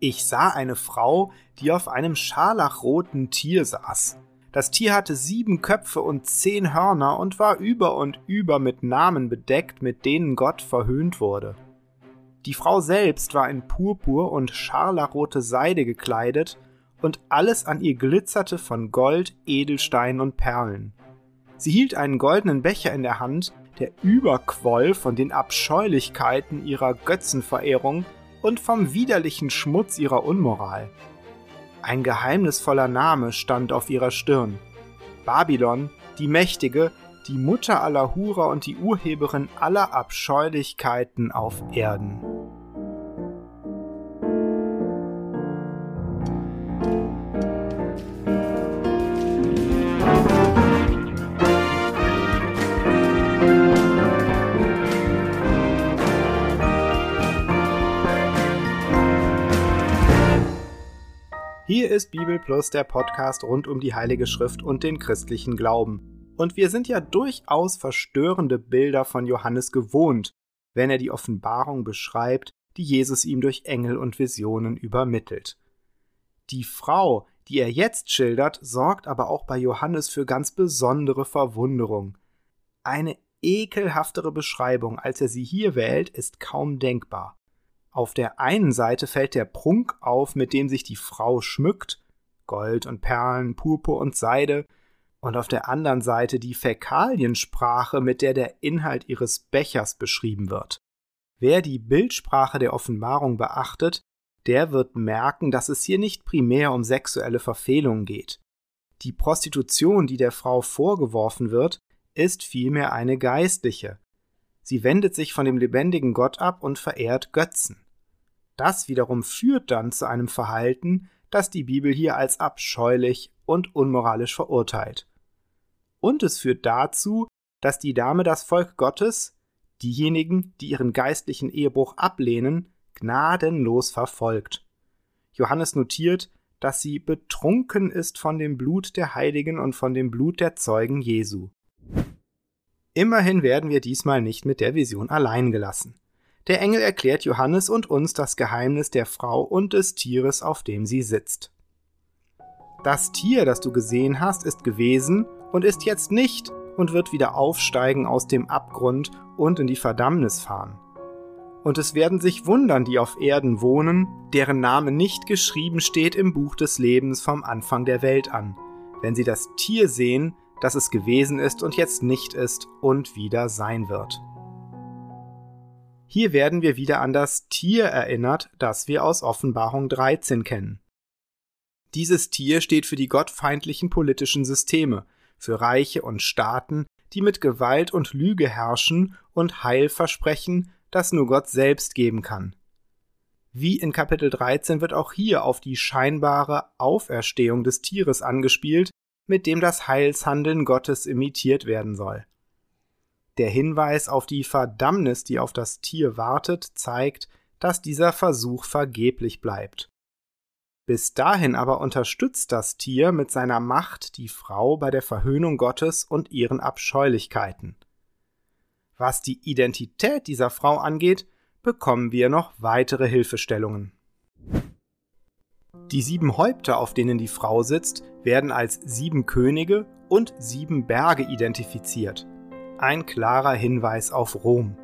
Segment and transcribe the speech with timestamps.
[0.00, 4.18] Ich sah eine Frau, die auf einem scharlachroten Tier saß.
[4.52, 9.28] Das Tier hatte sieben Köpfe und zehn Hörner und war über und über mit Namen
[9.28, 11.56] bedeckt, mit denen Gott verhöhnt wurde.
[12.46, 16.58] Die Frau selbst war in Purpur und scharlachrote Seide gekleidet,
[17.00, 20.92] und alles an ihr glitzerte von Gold, Edelstein und Perlen.
[21.56, 28.04] Sie hielt einen goldenen Becher in der Hand, der überquoll von den Abscheulichkeiten ihrer Götzenverehrung
[28.42, 30.90] und vom widerlichen Schmutz ihrer Unmoral.
[31.82, 34.58] Ein geheimnisvoller Name stand auf ihrer Stirn.
[35.24, 36.92] Babylon, die Mächtige,
[37.28, 42.20] die Mutter aller Hurer und die Urheberin aller Abscheulichkeiten auf Erden.
[61.68, 66.32] Hier ist Bibel Plus der Podcast rund um die Heilige Schrift und den christlichen Glauben.
[66.38, 70.32] Und wir sind ja durchaus verstörende Bilder von Johannes gewohnt,
[70.72, 75.58] wenn er die Offenbarung beschreibt, die Jesus ihm durch Engel und Visionen übermittelt.
[76.48, 82.16] Die Frau, die er jetzt schildert, sorgt aber auch bei Johannes für ganz besondere Verwunderung.
[82.82, 87.37] Eine ekelhaftere Beschreibung, als er sie hier wählt, ist kaum denkbar.
[87.90, 92.02] Auf der einen Seite fällt der Prunk auf, mit dem sich die Frau schmückt,
[92.46, 94.66] Gold und Perlen, Purpur und Seide,
[95.20, 100.78] und auf der anderen Seite die Fäkaliensprache, mit der der Inhalt ihres Bechers beschrieben wird.
[101.40, 104.02] Wer die Bildsprache der Offenbarung beachtet,
[104.46, 108.40] der wird merken, dass es hier nicht primär um sexuelle Verfehlungen geht.
[109.02, 111.78] Die Prostitution, die der Frau vorgeworfen wird,
[112.14, 113.98] ist vielmehr eine geistliche.
[114.68, 117.86] Sie wendet sich von dem lebendigen Gott ab und verehrt Götzen.
[118.58, 124.34] Das wiederum führt dann zu einem Verhalten, das die Bibel hier als abscheulich und unmoralisch
[124.34, 125.08] verurteilt.
[126.00, 127.28] Und es führt dazu,
[127.62, 129.38] dass die Dame das Volk Gottes,
[129.80, 134.66] diejenigen, die ihren geistlichen Ehebruch ablehnen, gnadenlos verfolgt.
[135.32, 136.30] Johannes notiert,
[136.60, 141.00] dass sie betrunken ist von dem Blut der Heiligen und von dem Blut der Zeugen
[141.00, 141.48] Jesu.
[142.94, 145.94] Immerhin werden wir diesmal nicht mit der Vision allein gelassen.
[146.48, 150.86] Der Engel erklärt Johannes und uns das Geheimnis der Frau und des Tieres, auf dem
[150.86, 151.52] sie sitzt.
[152.84, 157.34] Das Tier, das du gesehen hast, ist gewesen und ist jetzt nicht und wird wieder
[157.34, 160.78] aufsteigen aus dem Abgrund und in die Verdammnis fahren.
[161.64, 166.32] Und es werden sich wundern, die auf Erden wohnen, deren Name nicht geschrieben steht im
[166.32, 168.56] Buch des Lebens vom Anfang der Welt an,
[169.02, 173.48] wenn sie das Tier sehen, das es gewesen ist und jetzt nicht ist und wieder
[173.48, 174.20] sein wird.
[176.06, 180.80] Hier werden wir wieder an das Tier erinnert, das wir aus Offenbarung 13 kennen.
[181.94, 187.92] Dieses Tier steht für die gottfeindlichen politischen Systeme, für Reiche und Staaten, die mit Gewalt
[187.92, 192.54] und Lüge herrschen und Heil versprechen, das nur Gott selbst geben kann.
[193.52, 198.90] Wie in Kapitel 13 wird auch hier auf die scheinbare Auferstehung des Tieres angespielt,
[199.28, 202.26] mit dem das Heilshandeln Gottes imitiert werden soll.
[203.36, 207.28] Der Hinweis auf die Verdammnis, die auf das Tier wartet, zeigt,
[207.60, 209.90] dass dieser Versuch vergeblich bleibt.
[210.86, 216.04] Bis dahin aber unterstützt das Tier mit seiner Macht die Frau bei der Verhöhnung Gottes
[216.04, 217.76] und ihren Abscheulichkeiten.
[218.96, 221.28] Was die Identität dieser Frau angeht,
[221.62, 223.92] bekommen wir noch weitere Hilfestellungen.
[225.90, 231.22] Die sieben Häupter, auf denen die Frau sitzt, werden als sieben Könige und sieben Berge
[231.22, 232.26] identifiziert
[232.78, 234.76] ein klarer Hinweis auf Rom.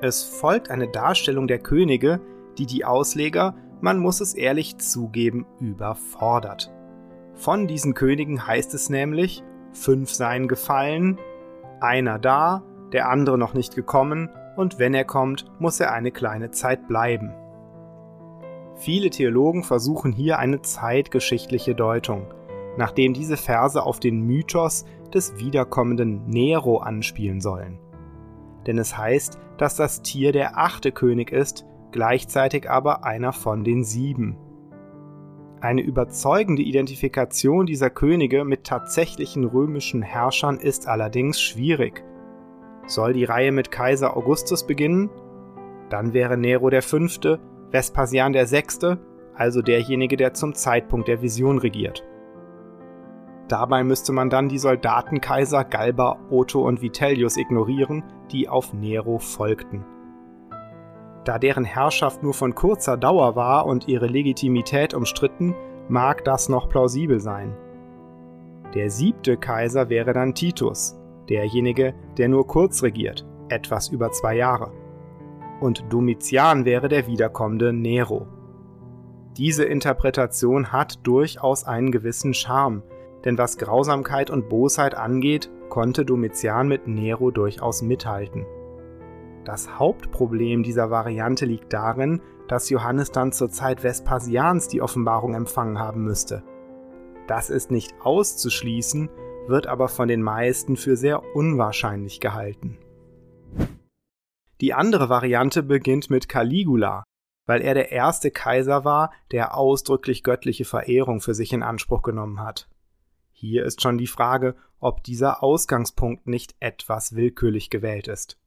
[0.00, 2.20] Es folgt eine Darstellung der Könige,
[2.58, 6.72] die die Ausleger, man muss es ehrlich zugeben, überfordert.
[7.34, 9.42] Von diesen Königen heißt es nämlich,
[9.72, 11.18] fünf seien gefallen,
[11.80, 12.62] einer da,
[12.92, 17.34] der andere noch nicht gekommen, und wenn er kommt, muss er eine kleine Zeit bleiben.
[18.76, 22.26] Viele Theologen versuchen hier eine zeitgeschichtliche Deutung,
[22.76, 24.84] nachdem diese Verse auf den Mythos
[25.14, 27.78] des wiederkommenden Nero anspielen sollen.
[28.66, 33.82] Denn es heißt, dass das Tier der achte König ist, gleichzeitig aber einer von den
[33.82, 34.36] sieben.
[35.60, 42.04] Eine überzeugende Identifikation dieser Könige mit tatsächlichen römischen Herrschern ist allerdings schwierig.
[42.86, 45.08] Soll die Reihe mit Kaiser Augustus beginnen?
[45.88, 47.40] Dann wäre Nero der fünfte,
[47.76, 48.98] Vespasian sechste,
[49.34, 52.02] also derjenige, der zum Zeitpunkt der Vision regiert.
[53.48, 58.02] Dabei müsste man dann die Soldatenkaiser Galba, Otto und Vitellius ignorieren,
[58.32, 59.84] die auf Nero folgten.
[61.24, 65.54] Da deren Herrschaft nur von kurzer Dauer war und ihre Legitimität umstritten,
[65.90, 67.54] mag das noch plausibel sein.
[68.74, 74.72] Der siebte Kaiser wäre dann Titus, derjenige, der nur kurz regiert, etwas über zwei Jahre.
[75.60, 78.26] Und Domitian wäre der wiederkommende Nero.
[79.36, 82.82] Diese Interpretation hat durchaus einen gewissen Charme,
[83.24, 88.46] denn was Grausamkeit und Bosheit angeht, konnte Domitian mit Nero durchaus mithalten.
[89.44, 95.78] Das Hauptproblem dieser Variante liegt darin, dass Johannes dann zur Zeit Vespasians die Offenbarung empfangen
[95.78, 96.42] haben müsste.
[97.26, 99.10] Das ist nicht auszuschließen,
[99.48, 102.78] wird aber von den meisten für sehr unwahrscheinlich gehalten.
[104.60, 107.04] Die andere Variante beginnt mit Caligula,
[107.46, 112.40] weil er der erste Kaiser war, der ausdrücklich göttliche Verehrung für sich in Anspruch genommen
[112.40, 112.68] hat.
[113.32, 118.38] Hier ist schon die Frage, ob dieser Ausgangspunkt nicht etwas willkürlich gewählt ist.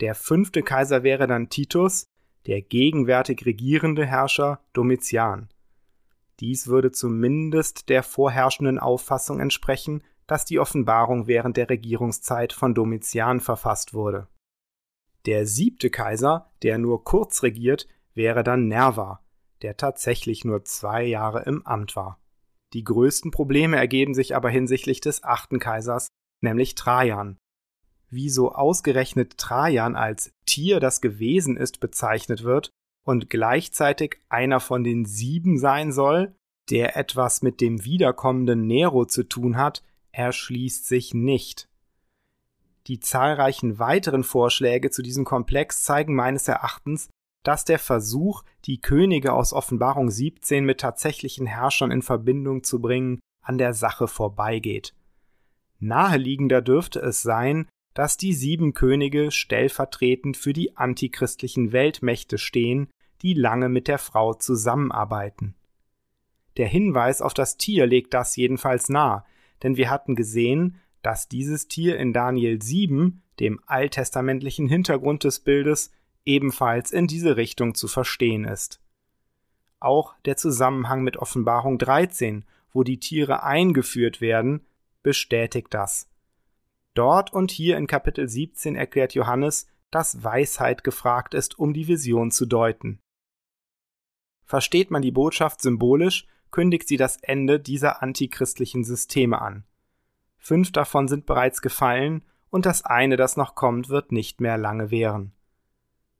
[0.00, 2.04] Der fünfte Kaiser wäre dann Titus,
[2.46, 5.48] der gegenwärtig regierende Herrscher Domitian.
[6.40, 13.40] Dies würde zumindest der vorherrschenden Auffassung entsprechen, dass die Offenbarung während der Regierungszeit von Domitian
[13.40, 14.28] verfasst wurde.
[15.26, 19.20] Der siebte Kaiser, der nur kurz regiert, wäre dann Nerva,
[19.62, 22.20] der tatsächlich nur zwei Jahre im Amt war.
[22.72, 26.08] Die größten Probleme ergeben sich aber hinsichtlich des achten Kaisers,
[26.40, 27.38] nämlich Trajan.
[28.10, 32.70] Wieso ausgerechnet Trajan als Tier, das gewesen ist, bezeichnet wird
[33.04, 36.34] und gleichzeitig einer von den sieben sein soll,
[36.70, 39.82] der etwas mit dem wiederkommenden Nero zu tun hat,
[40.12, 41.67] erschließt sich nicht.
[42.88, 47.10] Die zahlreichen weiteren Vorschläge zu diesem Komplex zeigen meines Erachtens,
[47.44, 53.20] dass der Versuch, die Könige aus Offenbarung 17 mit tatsächlichen Herrschern in Verbindung zu bringen,
[53.42, 54.94] an der Sache vorbeigeht.
[55.78, 62.88] Naheliegender dürfte es sein, dass die sieben Könige stellvertretend für die antichristlichen Weltmächte stehen,
[63.22, 65.54] die lange mit der Frau zusammenarbeiten.
[66.56, 69.24] Der Hinweis auf das Tier legt das jedenfalls nahe,
[69.62, 75.90] denn wir hatten gesehen, dass dieses Tier in Daniel 7, dem alttestamentlichen Hintergrund des Bildes,
[76.26, 78.82] ebenfalls in diese Richtung zu verstehen ist.
[79.80, 82.44] Auch der Zusammenhang mit Offenbarung 13,
[82.74, 84.66] wo die Tiere eingeführt werden,
[85.02, 86.10] bestätigt das.
[86.92, 92.30] Dort und hier in Kapitel 17 erklärt Johannes, dass Weisheit gefragt ist, um die Vision
[92.30, 93.00] zu deuten.
[94.44, 99.64] Versteht man die Botschaft symbolisch, kündigt sie das Ende dieser antichristlichen Systeme an.
[100.48, 104.90] Fünf davon sind bereits gefallen, und das eine, das noch kommt, wird nicht mehr lange
[104.90, 105.34] währen.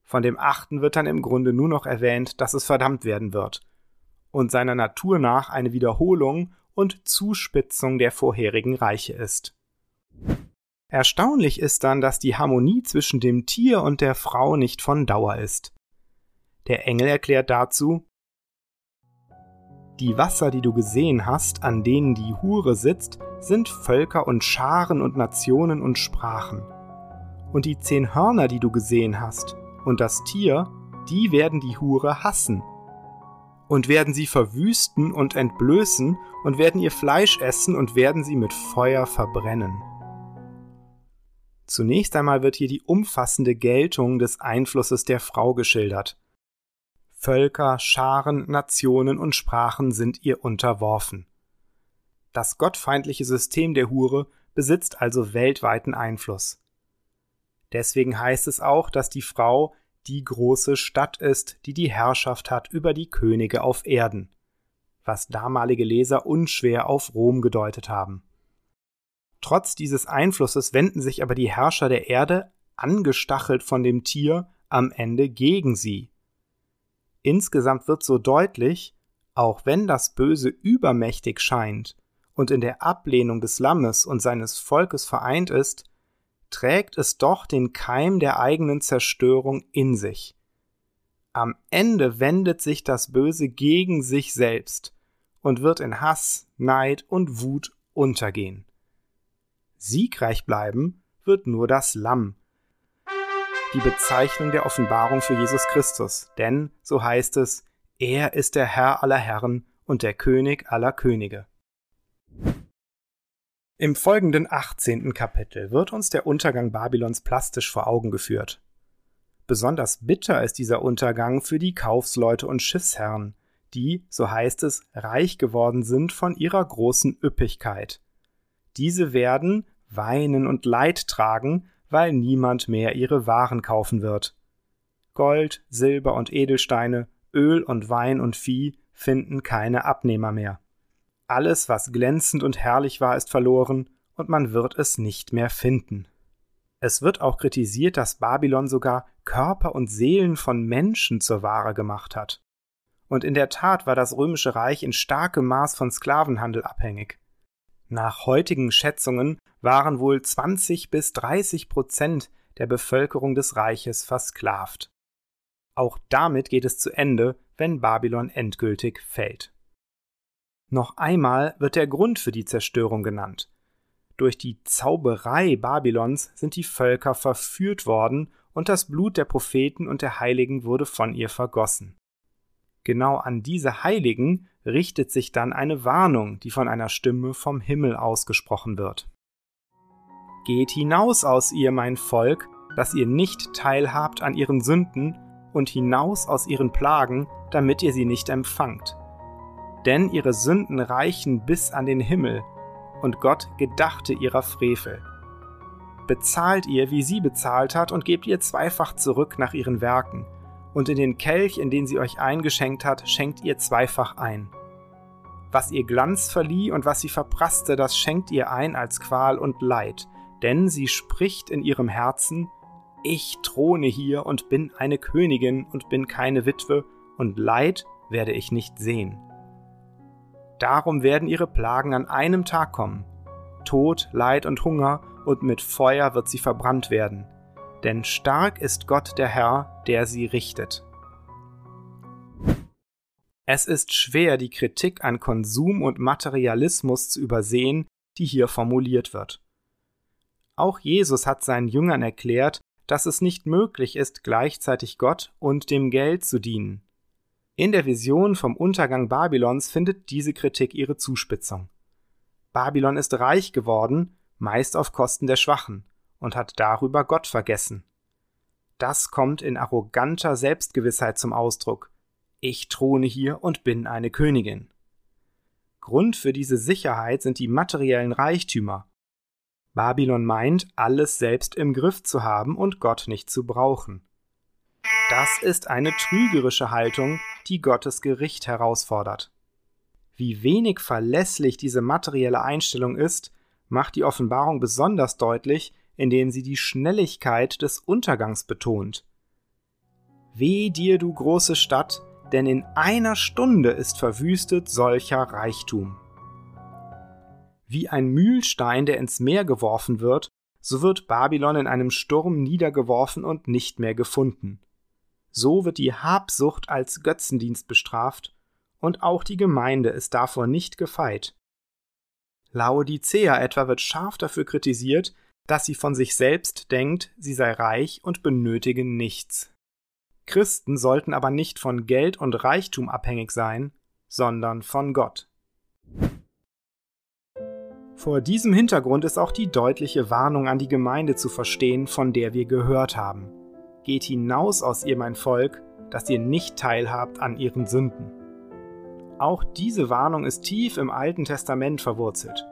[0.04, 3.62] Von dem achten wird dann im Grunde nur noch erwähnt, dass es verdammt werden wird,
[4.30, 9.56] und seiner Natur nach eine Wiederholung und Zuspitzung der vorherigen Reiche ist.
[10.88, 15.36] Erstaunlich ist dann, dass die Harmonie zwischen dem Tier und der Frau nicht von Dauer
[15.36, 15.74] ist.
[16.66, 18.06] Der Engel erklärt dazu,
[20.00, 25.02] die Wasser, die du gesehen hast, an denen die Hure sitzt, sind Völker und Scharen
[25.02, 26.62] und Nationen und Sprachen.
[27.52, 30.68] Und die zehn Hörner, die du gesehen hast, und das Tier,
[31.08, 32.62] die werden die Hure hassen
[33.68, 38.52] und werden sie verwüsten und entblößen und werden ihr Fleisch essen und werden sie mit
[38.52, 39.72] Feuer verbrennen.
[41.66, 46.16] Zunächst einmal wird hier die umfassende Geltung des Einflusses der Frau geschildert.
[47.20, 51.26] Völker, Scharen, Nationen und Sprachen sind ihr unterworfen.
[52.32, 56.62] Das gottfeindliche System der Hure besitzt also weltweiten Einfluss.
[57.72, 59.74] Deswegen heißt es auch, dass die Frau
[60.06, 64.30] die große Stadt ist, die die Herrschaft hat über die Könige auf Erden,
[65.04, 68.22] was damalige Leser unschwer auf Rom gedeutet haben.
[69.40, 74.92] Trotz dieses Einflusses wenden sich aber die Herrscher der Erde, angestachelt von dem Tier, am
[74.92, 76.12] Ende gegen sie.
[77.22, 78.94] Insgesamt wird so deutlich,
[79.34, 81.96] auch wenn das Böse übermächtig scheint
[82.34, 85.84] und in der Ablehnung des Lammes und seines Volkes vereint ist,
[86.50, 90.36] trägt es doch den Keim der eigenen Zerstörung in sich.
[91.32, 94.94] Am Ende wendet sich das Böse gegen sich selbst
[95.42, 98.64] und wird in Hass, Neid und Wut untergehen.
[99.76, 102.36] Siegreich bleiben wird nur das Lamm,
[103.74, 107.64] die Bezeichnung der Offenbarung für Jesus Christus, denn, so heißt es,
[107.98, 111.46] er ist der Herr aller Herren und der König aller Könige.
[113.76, 115.12] Im folgenden 18.
[115.12, 118.62] Kapitel wird uns der Untergang Babylons plastisch vor Augen geführt.
[119.46, 123.34] Besonders bitter ist dieser Untergang für die Kaufsleute und Schiffsherren,
[123.74, 128.00] die, so heißt es, reich geworden sind von ihrer großen Üppigkeit.
[128.78, 134.36] Diese werden weinen und Leid tragen, weil niemand mehr ihre Waren kaufen wird.
[135.14, 140.60] Gold, Silber und Edelsteine, Öl und Wein und Vieh finden keine Abnehmer mehr.
[141.26, 146.08] Alles, was glänzend und herrlich war, ist verloren, und man wird es nicht mehr finden.
[146.80, 152.16] Es wird auch kritisiert, dass Babylon sogar Körper und Seelen von Menschen zur Ware gemacht
[152.16, 152.42] hat.
[153.08, 157.18] Und in der Tat war das römische Reich in starkem Maß von Sklavenhandel abhängig.
[157.88, 164.90] Nach heutigen Schätzungen waren wohl 20 bis 30 Prozent der Bevölkerung des Reiches versklavt.
[165.74, 169.54] Auch damit geht es zu Ende, wenn Babylon endgültig fällt.
[170.70, 173.48] Noch einmal wird der Grund für die Zerstörung genannt.
[174.18, 180.02] Durch die Zauberei Babylons sind die Völker verführt worden und das Blut der Propheten und
[180.02, 181.96] der Heiligen wurde von ihr vergossen.
[182.84, 187.96] Genau an diese Heiligen richtet sich dann eine Warnung, die von einer Stimme vom Himmel
[187.96, 189.08] ausgesprochen wird.
[190.46, 195.18] Geht hinaus aus ihr, mein Volk, dass ihr nicht teilhabt an ihren Sünden,
[195.52, 198.96] und hinaus aus ihren Plagen, damit ihr sie nicht empfangt.
[199.86, 202.42] Denn ihre Sünden reichen bis an den Himmel,
[203.02, 205.02] und Gott gedachte ihrer Frevel.
[206.06, 210.26] Bezahlt ihr, wie sie bezahlt hat, und gebt ihr zweifach zurück nach ihren Werken,
[210.74, 214.48] und in den Kelch, in den sie euch eingeschenkt hat, schenkt ihr zweifach ein.
[215.50, 219.62] Was ihr Glanz verlieh und was sie verprasste, das schenkt ihr ein als Qual und
[219.62, 220.06] Leid,
[220.42, 222.48] denn sie spricht in ihrem Herzen,
[223.02, 226.84] ich throne hier und bin eine Königin und bin keine Witwe,
[227.16, 229.18] und Leid werde ich nicht sehen.
[230.58, 233.04] Darum werden ihre Plagen an einem Tag kommen.
[233.64, 237.26] Tod, Leid und Hunger, und mit Feuer wird sie verbrannt werden.
[237.84, 240.84] Denn stark ist Gott der Herr, der sie richtet.
[243.50, 247.86] Es ist schwer, die Kritik an Konsum und Materialismus zu übersehen,
[248.18, 249.42] die hier formuliert wird.
[250.54, 255.90] Auch Jesus hat seinen Jüngern erklärt, dass es nicht möglich ist, gleichzeitig Gott und dem
[255.90, 256.82] Geld zu dienen.
[257.56, 261.70] In der Vision vom Untergang Babylons findet diese Kritik ihre Zuspitzung.
[262.52, 265.84] Babylon ist reich geworden, meist auf Kosten der Schwachen,
[266.18, 267.84] und hat darüber Gott vergessen.
[268.76, 271.90] Das kommt in arroganter Selbstgewissheit zum Ausdruck.
[272.40, 274.70] Ich throne hier und bin eine Königin.
[275.80, 278.86] Grund für diese Sicherheit sind die materiellen Reichtümer.
[279.74, 284.06] Babylon meint, alles selbst im Griff zu haben und Gott nicht zu brauchen.
[285.10, 287.18] Das ist eine trügerische Haltung,
[287.48, 289.32] die Gottes Gericht herausfordert.
[290.14, 293.32] Wie wenig verlässlich diese materielle Einstellung ist,
[293.68, 299.04] macht die Offenbarung besonders deutlich, indem sie die Schnelligkeit des Untergangs betont.
[300.34, 305.96] Weh dir, du große Stadt, denn in einer Stunde ist verwüstet solcher Reichtum.
[307.66, 310.28] Wie ein Mühlstein, der ins Meer geworfen wird,
[310.60, 314.60] so wird Babylon in einem Sturm niedergeworfen und nicht mehr gefunden.
[315.30, 318.34] So wird die Habsucht als Götzendienst bestraft,
[318.80, 321.34] und auch die Gemeinde ist davor nicht gefeit.
[322.52, 325.14] Laodicea etwa wird scharf dafür kritisiert,
[325.46, 329.52] dass sie von sich selbst denkt, sie sei reich und benötige nichts.
[330.28, 333.72] Christen sollten aber nicht von Geld und Reichtum abhängig sein,
[334.08, 335.28] sondern von Gott.
[337.96, 342.34] Vor diesem Hintergrund ist auch die deutliche Warnung an die Gemeinde zu verstehen, von der
[342.34, 343.32] wir gehört haben.
[343.84, 348.12] Geht hinaus aus ihr, mein Volk, dass ihr nicht teilhabt an ihren Sünden.
[349.18, 352.46] Auch diese Warnung ist tief im Alten Testament verwurzelt.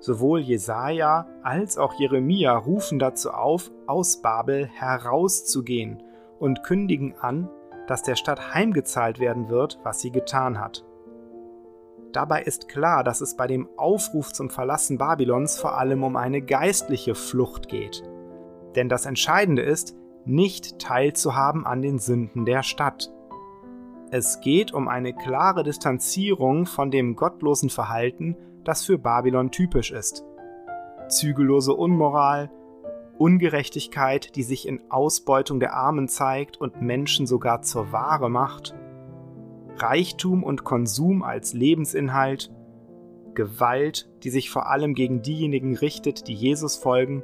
[0.00, 6.02] Sowohl Jesaja als auch Jeremia rufen dazu auf, aus Babel herauszugehen
[6.38, 7.48] und kündigen an,
[7.86, 10.84] dass der Stadt heimgezahlt werden wird, was sie getan hat.
[12.12, 16.42] Dabei ist klar, dass es bei dem Aufruf zum Verlassen Babylons vor allem um eine
[16.42, 18.02] geistliche Flucht geht.
[18.76, 23.12] Denn das Entscheidende ist, nicht teilzuhaben an den Sünden der Stadt.
[24.10, 30.24] Es geht um eine klare Distanzierung von dem gottlosen Verhalten, das für Babylon typisch ist.
[31.08, 32.50] Zügellose Unmoral,
[33.18, 38.74] Ungerechtigkeit, die sich in Ausbeutung der Armen zeigt und Menschen sogar zur Ware macht,
[39.76, 42.50] Reichtum und Konsum als Lebensinhalt,
[43.34, 47.22] Gewalt, die sich vor allem gegen diejenigen richtet, die Jesus folgen,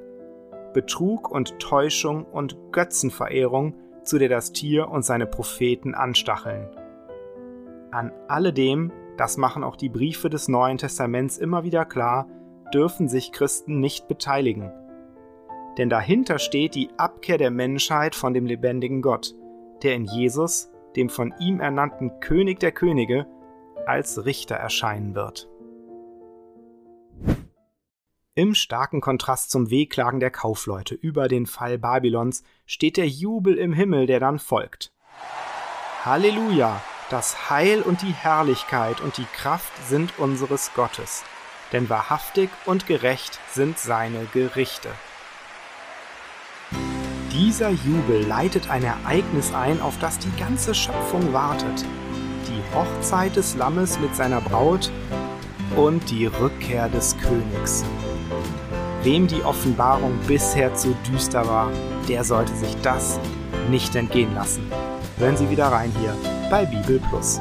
[0.72, 6.68] Betrug und Täuschung und Götzenverehrung, zu der das Tier und seine Propheten anstacheln.
[7.90, 12.28] An alledem, das machen auch die Briefe des Neuen Testaments immer wieder klar,
[12.72, 14.72] dürfen sich Christen nicht beteiligen.
[15.78, 19.34] Denn dahinter steht die Abkehr der Menschheit von dem lebendigen Gott,
[19.82, 23.26] der in Jesus, dem von ihm ernannten König der Könige,
[23.86, 25.48] als Richter erscheinen wird.
[28.34, 33.72] Im starken Kontrast zum Wehklagen der Kaufleute über den Fall Babylons steht der Jubel im
[33.72, 34.92] Himmel, der dann folgt.
[36.04, 36.80] Halleluja!
[37.10, 41.24] Das Heil und die Herrlichkeit und die Kraft sind unseres Gottes,
[41.72, 44.90] denn wahrhaftig und gerecht sind seine Gerichte.
[47.32, 51.84] Dieser Jubel leitet ein Ereignis ein, auf das die ganze Schöpfung wartet.
[52.48, 54.90] Die Hochzeit des Lammes mit seiner Braut
[55.76, 57.84] und die Rückkehr des Königs.
[59.04, 61.70] Wem die Offenbarung bisher zu düster war,
[62.08, 63.20] der sollte sich das
[63.70, 64.70] nicht entgehen lassen.
[65.18, 66.16] Hören Sie wieder rein hier
[66.50, 67.40] bei Bibel Plus.